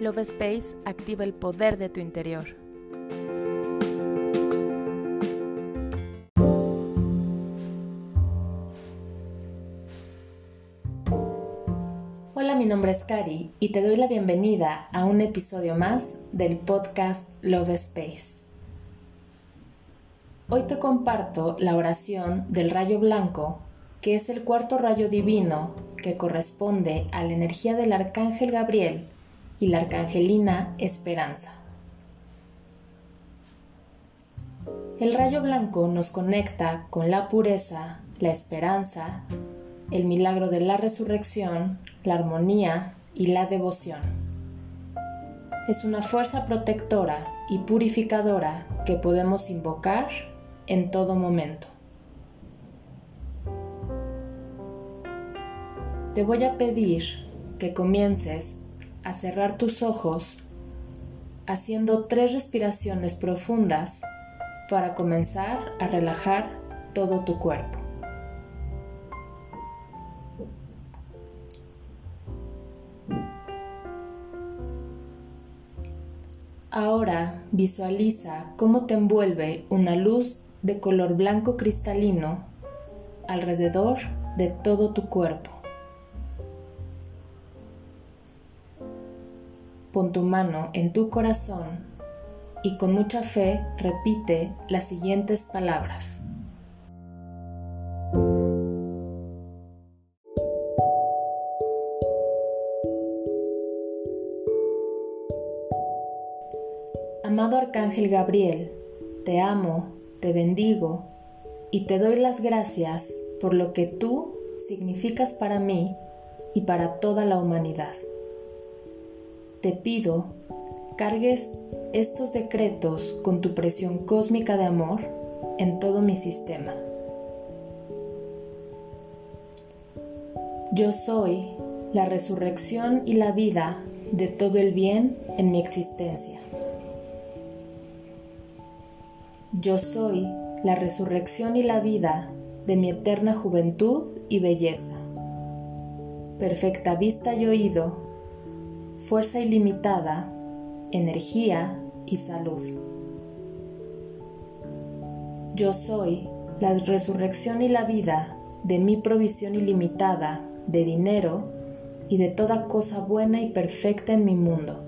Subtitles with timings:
[0.00, 2.56] Love Space activa el poder de tu interior.
[12.34, 16.56] Hola, mi nombre es Kari y te doy la bienvenida a un episodio más del
[16.56, 18.46] podcast Love Space.
[20.48, 23.58] Hoy te comparto la oración del rayo blanco,
[24.00, 29.06] que es el cuarto rayo divino que corresponde a la energía del arcángel Gabriel
[29.60, 31.52] y la arcangelina Esperanza.
[34.98, 39.22] El rayo blanco nos conecta con la pureza, la esperanza,
[39.90, 44.00] el milagro de la resurrección, la armonía y la devoción.
[45.68, 50.08] Es una fuerza protectora y purificadora que podemos invocar
[50.66, 51.66] en todo momento.
[56.14, 57.04] Te voy a pedir
[57.58, 58.64] que comiences
[59.10, 60.44] a cerrar tus ojos
[61.48, 64.02] haciendo tres respiraciones profundas
[64.68, 66.48] para comenzar a relajar
[66.94, 67.80] todo tu cuerpo.
[76.70, 82.44] Ahora visualiza cómo te envuelve una luz de color blanco cristalino
[83.26, 83.98] alrededor
[84.36, 85.59] de todo tu cuerpo.
[89.92, 91.84] Pon tu mano en tu corazón
[92.62, 96.24] y con mucha fe repite las siguientes palabras.
[107.24, 108.70] Amado Arcángel Gabriel,
[109.24, 109.88] te amo,
[110.20, 111.04] te bendigo
[111.72, 115.96] y te doy las gracias por lo que tú significas para mí
[116.54, 117.94] y para toda la humanidad
[119.60, 120.26] te pido
[120.96, 121.58] cargues
[121.92, 125.00] estos decretos con tu presión cósmica de amor
[125.58, 126.74] en todo mi sistema.
[130.72, 131.44] Yo soy
[131.92, 133.82] la resurrección y la vida
[134.12, 136.40] de todo el bien en mi existencia.
[139.60, 140.26] Yo soy
[140.64, 142.30] la resurrección y la vida
[142.66, 144.96] de mi eterna juventud y belleza.
[146.38, 148.09] Perfecta vista y oído
[149.00, 150.30] fuerza ilimitada,
[150.92, 152.62] energía y salud.
[155.54, 156.28] Yo soy
[156.60, 161.50] la resurrección y la vida de mi provisión ilimitada de dinero
[162.10, 164.84] y de toda cosa buena y perfecta en mi mundo.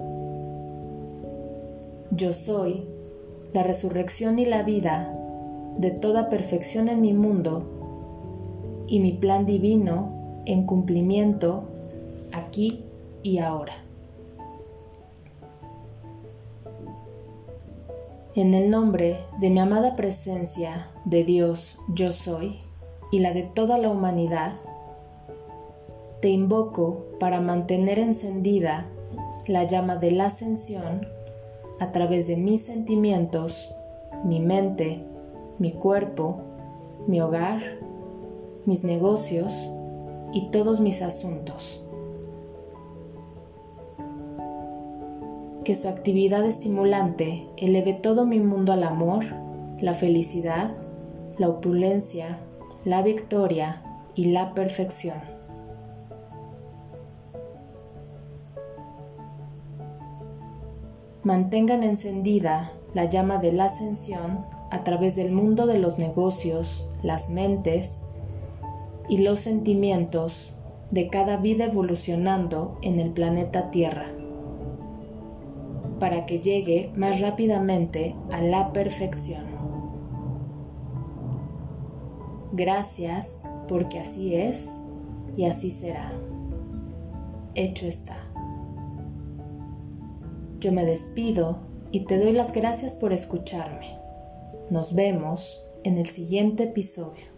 [2.11, 2.85] Yo soy
[3.55, 5.19] la resurrección y la vida
[5.79, 11.65] de toda perfección en mi mundo y mi plan divino en cumplimiento
[12.33, 12.85] aquí
[13.23, 13.73] y ahora.
[18.35, 22.61] En el nombre de mi amada presencia de Dios yo soy
[23.11, 24.55] y la de toda la humanidad,
[26.23, 28.87] te invoco para mantener encendida
[29.49, 31.07] la llama de la ascensión
[31.79, 33.75] a través de mis sentimientos,
[34.25, 35.05] mi mente,
[35.59, 36.41] mi cuerpo,
[37.07, 37.61] mi hogar,
[38.65, 39.69] mis negocios
[40.33, 41.85] y todos mis asuntos.
[45.65, 49.25] Que su actividad estimulante eleve todo mi mundo al amor,
[49.81, 50.71] la felicidad,
[51.39, 52.39] la opulencia,
[52.85, 53.83] la victoria
[54.15, 55.21] y la perfección.
[61.23, 67.31] Mantengan encendida la llama de la ascensión a través del mundo de los negocios, las
[67.31, 68.07] mentes
[69.09, 70.59] y los sentimientos
[70.91, 74.13] de cada vida evolucionando en el planeta Tierra
[76.03, 79.45] para que llegue más rápidamente a la perfección.
[82.51, 84.81] Gracias porque así es
[85.37, 86.11] y así será.
[87.55, 88.17] Hecho está.
[90.59, 91.59] Yo me despido
[91.93, 93.97] y te doy las gracias por escucharme.
[94.71, 97.32] Nos vemos en el siguiente episodio.